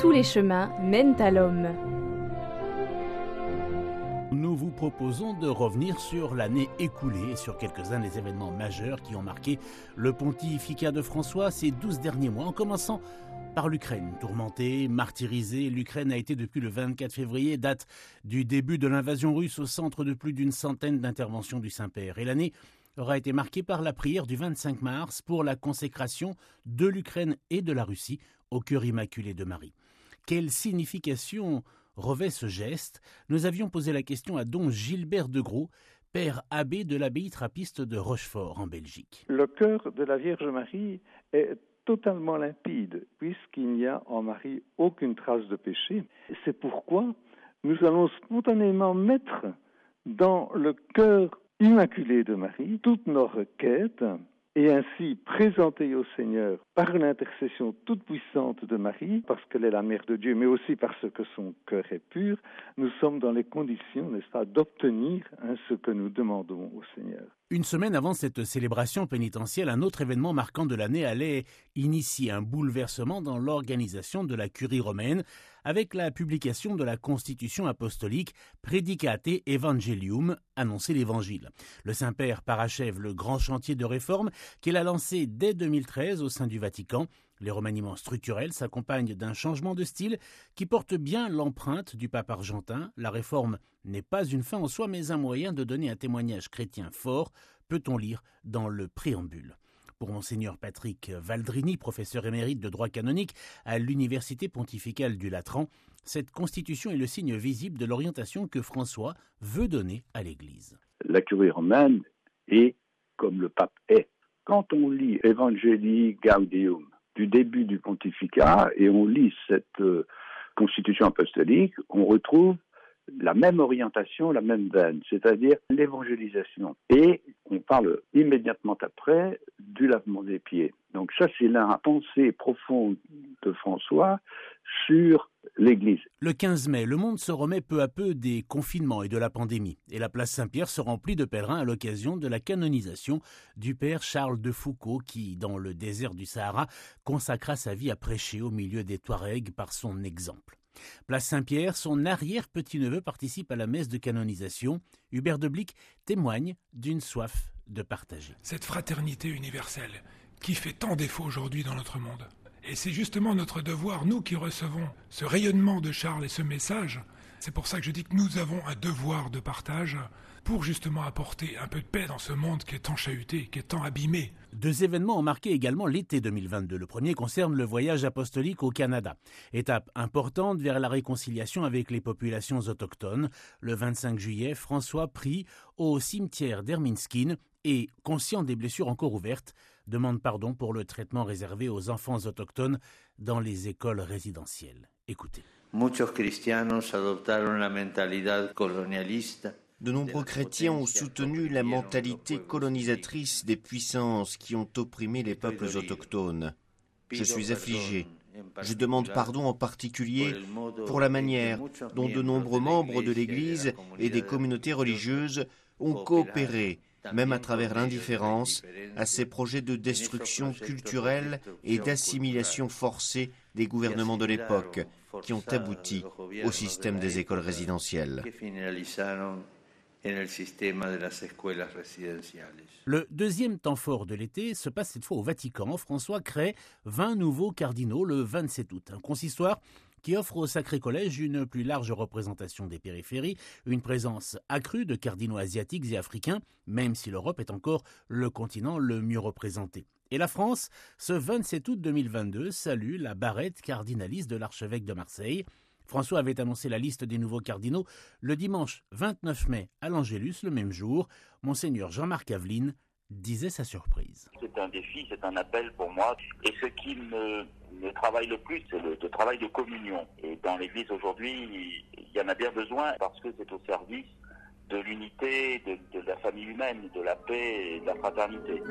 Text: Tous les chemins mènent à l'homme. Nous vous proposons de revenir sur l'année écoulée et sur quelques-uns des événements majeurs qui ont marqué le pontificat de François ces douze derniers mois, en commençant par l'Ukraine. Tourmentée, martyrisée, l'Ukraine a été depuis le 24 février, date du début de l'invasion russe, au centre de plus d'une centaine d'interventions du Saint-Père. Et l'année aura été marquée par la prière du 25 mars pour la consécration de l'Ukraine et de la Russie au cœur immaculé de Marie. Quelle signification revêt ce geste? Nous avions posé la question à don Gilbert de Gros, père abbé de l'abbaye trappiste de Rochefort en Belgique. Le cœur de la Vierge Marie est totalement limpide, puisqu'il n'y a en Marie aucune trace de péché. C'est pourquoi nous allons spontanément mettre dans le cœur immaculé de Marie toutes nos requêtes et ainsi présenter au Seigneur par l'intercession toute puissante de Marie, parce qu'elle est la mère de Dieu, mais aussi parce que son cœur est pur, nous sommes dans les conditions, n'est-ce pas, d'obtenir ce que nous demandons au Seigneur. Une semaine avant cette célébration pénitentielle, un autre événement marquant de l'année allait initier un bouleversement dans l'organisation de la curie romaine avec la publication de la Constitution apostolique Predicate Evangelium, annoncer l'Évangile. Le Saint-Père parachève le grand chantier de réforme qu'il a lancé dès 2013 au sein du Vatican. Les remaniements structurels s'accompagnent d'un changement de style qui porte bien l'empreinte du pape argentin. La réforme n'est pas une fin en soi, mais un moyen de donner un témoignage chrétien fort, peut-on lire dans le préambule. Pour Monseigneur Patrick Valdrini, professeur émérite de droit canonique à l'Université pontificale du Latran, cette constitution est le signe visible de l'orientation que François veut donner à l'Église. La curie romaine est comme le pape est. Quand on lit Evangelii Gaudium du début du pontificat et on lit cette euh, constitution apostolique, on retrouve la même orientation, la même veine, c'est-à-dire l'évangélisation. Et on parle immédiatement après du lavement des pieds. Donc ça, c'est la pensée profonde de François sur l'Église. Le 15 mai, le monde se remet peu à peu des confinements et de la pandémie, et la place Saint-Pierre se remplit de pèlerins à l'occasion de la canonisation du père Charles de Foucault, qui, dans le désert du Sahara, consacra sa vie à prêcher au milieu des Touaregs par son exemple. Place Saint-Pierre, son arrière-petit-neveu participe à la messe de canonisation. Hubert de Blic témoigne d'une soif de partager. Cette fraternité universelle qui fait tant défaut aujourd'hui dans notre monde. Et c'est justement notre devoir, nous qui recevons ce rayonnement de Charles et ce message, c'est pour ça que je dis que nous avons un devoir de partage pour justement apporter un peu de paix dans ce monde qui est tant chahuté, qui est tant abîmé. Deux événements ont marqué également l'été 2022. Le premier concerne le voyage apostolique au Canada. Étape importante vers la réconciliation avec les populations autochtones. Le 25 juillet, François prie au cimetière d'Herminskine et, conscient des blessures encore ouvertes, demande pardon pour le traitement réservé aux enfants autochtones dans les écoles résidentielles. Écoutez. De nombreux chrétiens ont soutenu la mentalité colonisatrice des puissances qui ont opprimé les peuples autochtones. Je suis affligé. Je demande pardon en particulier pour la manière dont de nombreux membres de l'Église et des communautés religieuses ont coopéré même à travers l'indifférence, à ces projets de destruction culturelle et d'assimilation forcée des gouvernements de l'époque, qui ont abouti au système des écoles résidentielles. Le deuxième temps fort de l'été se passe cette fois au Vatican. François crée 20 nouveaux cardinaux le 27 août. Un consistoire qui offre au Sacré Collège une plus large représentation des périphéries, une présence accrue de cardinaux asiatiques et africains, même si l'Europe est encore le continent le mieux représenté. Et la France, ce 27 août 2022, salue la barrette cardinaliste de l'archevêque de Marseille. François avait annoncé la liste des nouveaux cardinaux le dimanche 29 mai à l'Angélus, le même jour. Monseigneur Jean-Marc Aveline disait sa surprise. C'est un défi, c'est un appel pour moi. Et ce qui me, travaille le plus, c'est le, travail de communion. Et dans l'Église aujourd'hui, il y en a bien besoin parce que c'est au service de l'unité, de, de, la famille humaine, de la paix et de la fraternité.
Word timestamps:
Tous 0.00 0.12
les 0.12 0.22
chemins 0.22 0.70
mènent 0.80 1.20
à 1.20 1.32
l'homme. 1.32 1.68
Nous 4.30 4.54
vous 4.54 4.70
proposons 4.70 5.34
de 5.34 5.48
revenir 5.48 5.98
sur 5.98 6.36
l'année 6.36 6.68
écoulée 6.78 7.32
et 7.32 7.36
sur 7.36 7.58
quelques-uns 7.58 7.98
des 7.98 8.16
événements 8.16 8.52
majeurs 8.52 9.02
qui 9.02 9.16
ont 9.16 9.22
marqué 9.22 9.58
le 9.96 10.12
pontificat 10.12 10.92
de 10.92 11.02
François 11.02 11.50
ces 11.50 11.72
douze 11.72 11.98
derniers 11.98 12.28
mois, 12.28 12.46
en 12.46 12.52
commençant 12.52 13.00
par 13.56 13.68
l'Ukraine. 13.68 14.12
Tourmentée, 14.20 14.86
martyrisée, 14.86 15.68
l'Ukraine 15.68 16.12
a 16.12 16.16
été 16.16 16.36
depuis 16.36 16.60
le 16.60 16.68
24 16.68 17.12
février, 17.12 17.56
date 17.56 17.86
du 18.22 18.44
début 18.44 18.78
de 18.78 18.86
l'invasion 18.86 19.34
russe, 19.34 19.58
au 19.58 19.66
centre 19.66 20.04
de 20.04 20.12
plus 20.12 20.32
d'une 20.32 20.52
centaine 20.52 21.00
d'interventions 21.00 21.58
du 21.58 21.70
Saint-Père. 21.70 22.18
Et 22.18 22.24
l'année 22.24 22.52
aura 22.96 23.16
été 23.16 23.32
marquée 23.32 23.64
par 23.64 23.82
la 23.82 23.92
prière 23.92 24.26
du 24.26 24.36
25 24.36 24.80
mars 24.80 25.22
pour 25.22 25.42
la 25.42 25.56
consécration 25.56 26.36
de 26.66 26.86
l'Ukraine 26.86 27.36
et 27.50 27.62
de 27.62 27.72
la 27.72 27.82
Russie 27.82 28.20
au 28.50 28.60
cœur 28.60 28.84
immaculé 28.84 29.34
de 29.34 29.44
Marie. 29.44 29.72
Quelle 30.28 30.50
signification 30.50 31.62
revêt 31.96 32.28
ce 32.28 32.48
geste? 32.48 33.00
Nous 33.30 33.46
avions 33.46 33.70
posé 33.70 33.94
la 33.94 34.02
question 34.02 34.36
à 34.36 34.44
don 34.44 34.68
Gilbert 34.68 35.30
de 35.30 35.40
Gros, 35.40 35.70
père 36.12 36.42
abbé 36.50 36.84
de 36.84 36.98
l'abbaye 36.98 37.30
trappiste 37.30 37.80
de 37.80 37.96
Rochefort 37.96 38.60
en 38.60 38.66
Belgique. 38.66 39.24
Le 39.28 39.46
cœur 39.46 39.90
de 39.90 40.04
la 40.04 40.18
Vierge 40.18 40.44
Marie 40.44 41.00
est 41.32 41.56
totalement 41.86 42.36
limpide, 42.36 43.06
puisqu'il 43.16 43.72
n'y 43.72 43.86
a 43.86 44.02
en 44.04 44.20
Marie 44.20 44.62
aucune 44.76 45.14
trace 45.14 45.48
de 45.48 45.56
péché. 45.56 46.04
C'est 46.44 46.52
pourquoi 46.52 47.14
nous 47.64 47.78
allons 47.80 48.08
spontanément 48.22 48.92
mettre 48.92 49.46
dans 50.04 50.50
le 50.54 50.74
cœur 50.92 51.40
immaculé 51.58 52.22
de 52.22 52.34
Marie 52.34 52.80
toutes 52.80 53.06
nos 53.06 53.28
requêtes 53.28 54.04
et 54.54 54.72
ainsi 54.72 55.16
présenter 55.24 55.94
au 55.94 56.04
Seigneur 56.16 56.58
par 56.74 56.92
l'intercession 56.92 57.74
toute 57.84 58.02
puissante 58.04 58.64
de 58.64 58.76
Marie, 58.76 59.22
parce 59.26 59.44
qu'elle 59.46 59.64
est 59.64 59.70
la 59.70 59.82
mère 59.82 60.04
de 60.06 60.16
Dieu, 60.16 60.34
mais 60.34 60.46
aussi 60.46 60.76
parce 60.76 61.08
que 61.14 61.22
son 61.36 61.54
cœur 61.66 61.84
est 61.92 62.02
pur, 62.10 62.36
nous 62.76 62.90
sommes 63.00 63.18
dans 63.18 63.32
les 63.32 63.44
conditions, 63.44 64.10
n'est-ce 64.10 64.30
pas, 64.30 64.44
d'obtenir 64.44 65.24
ce 65.68 65.74
que 65.74 65.90
nous 65.90 66.08
demandons 66.08 66.70
au 66.74 66.82
Seigneur. 66.94 67.37
Une 67.50 67.64
semaine 67.64 67.94
avant 67.94 68.12
cette 68.12 68.44
célébration 68.44 69.06
pénitentielle, 69.06 69.70
un 69.70 69.80
autre 69.80 70.02
événement 70.02 70.34
marquant 70.34 70.66
de 70.66 70.74
l'année 70.74 71.06
allait 71.06 71.44
initier 71.76 72.30
un 72.30 72.42
bouleversement 72.42 73.22
dans 73.22 73.38
l'organisation 73.38 74.22
de 74.22 74.34
la 74.34 74.50
curie 74.50 74.80
romaine 74.80 75.24
avec 75.64 75.94
la 75.94 76.10
publication 76.10 76.76
de 76.76 76.84
la 76.84 76.98
Constitution 76.98 77.66
apostolique 77.66 78.34
Predicate 78.60 79.30
Evangelium, 79.48 80.36
annoncer 80.56 80.92
l'Évangile. 80.92 81.48
Le 81.84 81.94
Saint-Père 81.94 82.42
parachève 82.42 83.00
le 83.00 83.14
grand 83.14 83.38
chantier 83.38 83.76
de 83.76 83.86
réforme 83.86 84.28
qu'il 84.60 84.76
a 84.76 84.84
lancé 84.84 85.26
dès 85.26 85.54
2013 85.54 86.20
au 86.22 86.28
sein 86.28 86.48
du 86.48 86.58
Vatican. 86.58 87.06
Les 87.40 87.50
remaniements 87.50 87.96
structurels 87.96 88.52
s'accompagnent 88.52 89.14
d'un 89.14 89.32
changement 89.32 89.74
de 89.74 89.84
style 89.84 90.18
qui 90.54 90.66
porte 90.66 90.94
bien 90.94 91.28
l'empreinte 91.28 91.96
du 91.96 92.08
pape 92.08 92.30
argentin. 92.30 92.92
La 92.96 93.10
réforme 93.10 93.58
n'est 93.84 94.02
pas 94.02 94.24
une 94.24 94.42
fin 94.42 94.58
en 94.58 94.68
soi, 94.68 94.88
mais 94.88 95.10
un 95.10 95.16
moyen 95.16 95.52
de 95.52 95.64
donner 95.64 95.90
un 95.90 95.96
témoignage 95.96 96.48
chrétien 96.48 96.90
fort, 96.92 97.32
peut-on 97.68 97.96
lire 97.96 98.22
dans 98.44 98.68
le 98.68 98.88
préambule. 98.88 99.56
Pour 99.98 100.10
Monseigneur 100.10 100.58
Patrick 100.58 101.10
Valdrini, 101.10 101.76
professeur 101.76 102.24
émérite 102.24 102.60
de 102.60 102.68
droit 102.68 102.88
canonique 102.88 103.34
à 103.64 103.78
l'Université 103.78 104.48
pontificale 104.48 105.16
du 105.16 105.28
Latran, 105.28 105.68
cette 106.04 106.30
constitution 106.30 106.90
est 106.90 106.96
le 106.96 107.06
signe 107.06 107.36
visible 107.36 107.78
de 107.78 107.84
l'orientation 107.84 108.46
que 108.46 108.62
François 108.62 109.14
veut 109.40 109.68
donner 109.68 110.04
à 110.14 110.22
l'Église. 110.22 110.78
La 111.04 111.20
curie 111.20 111.50
romaine 111.50 112.02
est 112.46 112.76
comme 113.16 113.40
le 113.40 113.48
pape 113.48 113.74
est. 113.88 114.08
Quand 114.44 114.72
on 114.72 114.88
lit 114.88 115.18
Evangelii 115.24 116.14
Gaudium 116.14 116.86
du 117.18 117.26
début 117.26 117.64
du 117.64 117.80
pontificat 117.80 118.70
et 118.76 118.88
on 118.88 119.04
lit 119.04 119.34
cette 119.48 119.80
euh, 119.80 120.06
constitution 120.54 121.06
apostolique, 121.06 121.74
on 121.88 122.04
retrouve 122.04 122.54
la 123.20 123.34
même 123.34 123.58
orientation, 123.58 124.30
la 124.30 124.40
même 124.40 124.68
veine, 124.72 125.00
c'est-à-dire 125.10 125.56
l'évangélisation. 125.68 126.76
Et 126.90 127.22
on 127.50 127.58
parle 127.58 128.00
immédiatement 128.14 128.76
après 128.80 129.40
du 129.58 129.88
lavement 129.88 130.22
des 130.22 130.38
pieds. 130.38 130.72
Donc 130.94 131.10
ça, 131.18 131.26
c'est 131.38 131.48
la 131.48 131.80
pensée 131.82 132.30
profonde 132.30 132.96
de 133.42 133.52
François 133.52 134.20
sur 134.86 135.28
l'Église. 135.58 136.00
Le 136.20 136.32
15 136.32 136.68
mai, 136.68 136.86
le 136.86 136.96
monde 136.96 137.18
se 137.18 137.32
remet 137.32 137.60
peu 137.60 137.82
à 137.82 137.88
peu 137.88 138.14
des 138.14 138.42
confinements 138.42 139.02
et 139.02 139.08
de 139.08 139.18
la 139.18 139.28
pandémie, 139.30 139.78
et 139.90 139.98
la 139.98 140.08
place 140.08 140.30
Saint-Pierre 140.30 140.68
se 140.68 140.80
remplit 140.80 141.16
de 141.16 141.24
pèlerins 141.24 141.58
à 141.58 141.64
l'occasion 141.64 142.16
de 142.16 142.28
la 142.28 142.40
canonisation 142.40 143.20
du 143.56 143.74
père 143.74 144.02
Charles 144.02 144.40
de 144.40 144.52
Foucault, 144.52 145.00
qui, 145.04 145.36
dans 145.36 145.58
le 145.58 145.74
désert 145.74 146.14
du 146.14 146.26
Sahara, 146.26 146.68
consacra 147.04 147.56
sa 147.56 147.74
vie 147.74 147.90
à 147.90 147.96
prêcher 147.96 148.40
au 148.40 148.50
milieu 148.50 148.84
des 148.84 148.98
Touaregs 148.98 149.50
par 149.50 149.72
son 149.72 150.02
exemple. 150.04 150.58
Place 151.06 151.26
Saint-Pierre, 151.26 151.76
son 151.76 152.06
arrière-petit-neveu 152.06 153.00
participe 153.00 153.50
à 153.50 153.56
la 153.56 153.66
messe 153.66 153.88
de 153.88 153.98
canonisation. 153.98 154.80
Hubert 155.10 155.40
de 155.40 155.48
Blic 155.48 155.74
témoigne 156.04 156.54
d'une 156.72 157.00
soif 157.00 157.52
de 157.66 157.82
partager. 157.82 158.34
Cette 158.42 158.64
fraternité 158.64 159.28
universelle 159.28 160.02
qui 160.40 160.54
fait 160.54 160.72
tant 160.72 160.94
défaut 160.94 161.24
aujourd'hui 161.24 161.64
dans 161.64 161.74
notre 161.74 161.98
monde. 161.98 162.28
Et 162.70 162.74
c'est 162.74 162.92
justement 162.92 163.34
notre 163.34 163.62
devoir, 163.62 164.04
nous 164.04 164.20
qui 164.20 164.36
recevons 164.36 164.86
ce 165.08 165.24
rayonnement 165.24 165.80
de 165.80 165.90
Charles 165.90 166.26
et 166.26 166.28
ce 166.28 166.42
message, 166.42 167.00
c'est 167.40 167.50
pour 167.50 167.66
ça 167.66 167.78
que 167.78 167.86
je 167.86 167.90
dis 167.90 168.04
que 168.04 168.14
nous 168.14 168.36
avons 168.36 168.60
un 168.66 168.74
devoir 168.74 169.30
de 169.30 169.40
partage 169.40 169.96
pour 170.44 170.62
justement 170.62 171.02
apporter 171.02 171.56
un 171.56 171.66
peu 171.66 171.80
de 171.80 171.86
paix 171.86 172.06
dans 172.06 172.18
ce 172.18 172.34
monde 172.34 172.64
qui 172.64 172.74
est 172.74 172.80
tant 172.80 172.94
chahuté, 172.94 173.46
qui 173.46 173.60
est 173.60 173.68
tant 173.68 173.82
abîmé. 173.82 174.34
Deux 174.52 174.84
événements 174.84 175.18
ont 175.18 175.22
marqué 175.22 175.50
également 175.52 175.86
l'été 175.86 176.20
2022. 176.20 176.76
Le 176.76 176.86
premier 176.86 177.14
concerne 177.14 177.54
le 177.54 177.64
voyage 177.64 178.04
apostolique 178.04 178.62
au 178.62 178.68
Canada. 178.68 179.16
Étape 179.54 179.90
importante 179.94 180.60
vers 180.60 180.78
la 180.78 180.88
réconciliation 180.88 181.64
avec 181.64 181.90
les 181.90 182.02
populations 182.02 182.58
autochtones. 182.58 183.30
Le 183.60 183.74
25 183.74 184.18
juillet, 184.18 184.54
François 184.54 185.08
prie 185.08 185.46
au 185.78 186.00
cimetière 186.00 186.62
d'Herminskine 186.62 187.38
et, 187.64 187.88
conscient 188.02 188.42
des 188.42 188.56
blessures 188.56 188.88
encore 188.88 189.14
ouvertes, 189.14 189.54
demande 189.88 190.20
pardon 190.22 190.54
pour 190.54 190.72
le 190.72 190.84
traitement 190.84 191.24
réservé 191.24 191.68
aux 191.68 191.90
enfants 191.90 192.18
autochtones 192.18 192.78
dans 193.18 193.40
les 193.40 193.68
écoles 193.68 194.00
résidentielles. 194.00 194.88
Écoutez. 195.08 195.42
De 199.80 199.92
nombreux 199.92 200.24
chrétiens 200.24 200.72
ont 200.72 200.86
soutenu 200.86 201.48
la 201.48 201.62
mentalité 201.62 202.38
colonisatrice 202.38 203.44
des 203.44 203.56
puissances 203.56 204.36
qui 204.36 204.56
ont 204.56 204.68
opprimé 204.76 205.22
les 205.22 205.34
peuples 205.34 205.76
autochtones. 205.76 206.54
Je 207.10 207.24
suis 207.24 207.52
affligé. 207.52 208.06
Je 208.62 208.74
demande 208.74 209.12
pardon 209.12 209.44
en 209.44 209.54
particulier 209.54 210.34
pour 210.86 211.00
la 211.00 211.08
manière 211.08 211.60
dont 211.94 212.08
de 212.08 212.22
nombreux 212.22 212.60
membres 212.60 213.02
de 213.02 213.12
l'Église 213.12 213.72
et 213.98 214.10
des 214.10 214.22
communautés 214.22 214.72
religieuses 214.72 215.46
ont 215.80 215.94
coopéré 216.04 216.80
même 217.12 217.32
à 217.32 217.38
travers 217.38 217.74
l'indifférence, 217.74 218.62
à 218.96 219.06
ces 219.06 219.24
projets 219.24 219.62
de 219.62 219.76
destruction 219.76 220.52
culturelle 220.52 221.40
et 221.64 221.78
d'assimilation 221.78 222.68
forcée 222.68 223.30
des 223.54 223.66
gouvernements 223.66 224.16
de 224.16 224.24
l'époque, 224.24 224.86
qui 225.22 225.32
ont 225.32 225.44
abouti 225.48 226.04
au 226.44 226.52
système 226.52 226.98
des 226.98 227.18
écoles 227.18 227.40
résidentielles. 227.40 228.22
Le 232.84 233.06
deuxième 233.10 233.58
temps 233.58 233.76
fort 233.76 234.06
de 234.06 234.14
l'été 234.14 234.54
se 234.54 234.68
passe 234.68 234.90
cette 234.90 235.04
fois 235.04 235.16
au 235.16 235.22
Vatican. 235.22 235.76
François 235.76 236.20
crée 236.20 236.54
20 236.84 237.16
nouveaux 237.16 237.50
cardinaux 237.50 238.04
le 238.04 238.22
27 238.22 238.72
août. 238.72 238.90
Un 238.94 239.00
consistoire 239.00 239.60
qui 240.08 240.16
offre 240.16 240.38
au 240.38 240.46
Sacré 240.46 240.80
Collège 240.80 241.20
une 241.20 241.44
plus 241.44 241.64
large 241.64 241.92
représentation 241.92 242.66
des 242.66 242.78
périphéries, 242.78 243.36
une 243.66 243.82
présence 243.82 244.38
accrue 244.48 244.86
de 244.86 244.94
cardinaux 244.94 245.36
asiatiques 245.36 245.84
et 245.92 245.98
africains, 245.98 246.40
même 246.66 246.94
si 246.94 247.10
l'Europe 247.10 247.40
est 247.40 247.50
encore 247.50 247.82
le 248.08 248.30
continent 248.30 248.78
le 248.78 249.02
mieux 249.02 249.18
représenté. 249.18 249.84
Et 250.10 250.16
la 250.16 250.26
France, 250.26 250.70
ce 250.96 251.12
27 251.12 251.68
août 251.68 251.78
2022, 251.82 252.50
salue 252.52 252.96
la 252.98 253.14
barrette 253.14 253.60
cardinaliste 253.60 254.30
de 254.30 254.36
l'archevêque 254.36 254.86
de 254.86 254.94
Marseille. 254.94 255.44
François 255.84 256.20
avait 256.20 256.40
annoncé 256.40 256.70
la 256.70 256.78
liste 256.78 257.04
des 257.04 257.18
nouveaux 257.18 257.40
cardinaux 257.40 257.84
le 258.22 258.34
dimanche 258.34 258.84
29 258.92 259.48
mai 259.48 259.68
à 259.82 259.90
l'Angélus, 259.90 260.36
le 260.42 260.50
même 260.50 260.72
jour. 260.72 261.06
Monseigneur 261.42 261.90
Jean-Marc 261.90 262.30
Aveline 262.30 262.74
disait 263.10 263.50
sa 263.50 263.64
surprise. 263.64 264.30
C'est 264.40 264.58
un 264.58 264.68
défi, 264.68 265.06
c'est 265.10 265.22
un 265.22 265.36
appel 265.36 265.70
pour 265.74 265.90
moi. 265.90 266.16
Et 266.44 266.54
ce 266.62 266.66
qui 266.82 266.96
me, 266.96 267.44
travaille 267.94 268.26
le 268.26 268.38
plus, 268.38 268.62
c'est 268.70 268.80
le, 268.80 268.96
travail 269.10 269.38
de 269.38 269.46
communion. 269.46 270.06
Et 270.22 270.36
dans 270.42 270.56
l'Église 270.56 270.90
aujourd'hui, 270.90 271.84
il 271.96 272.12
y 272.14 272.20
en 272.20 272.28
a 272.28 272.34
bien 272.34 272.50
besoin 272.52 272.92
parce 272.98 273.18
que 273.20 273.28
c'est 273.36 273.50
au 273.52 273.60
service 273.66 274.06
de 274.68 274.78
l'unité, 274.78 275.62
de, 275.66 275.78
de, 275.98 276.06
la 276.06 276.16
famille 276.18 276.44
humaine, 276.44 276.88
de 276.94 277.02
la 277.02 277.16
paix 277.16 277.76
et 277.76 277.80
de 277.80 277.86
la 277.86 277.94
fraternité. 277.96 278.62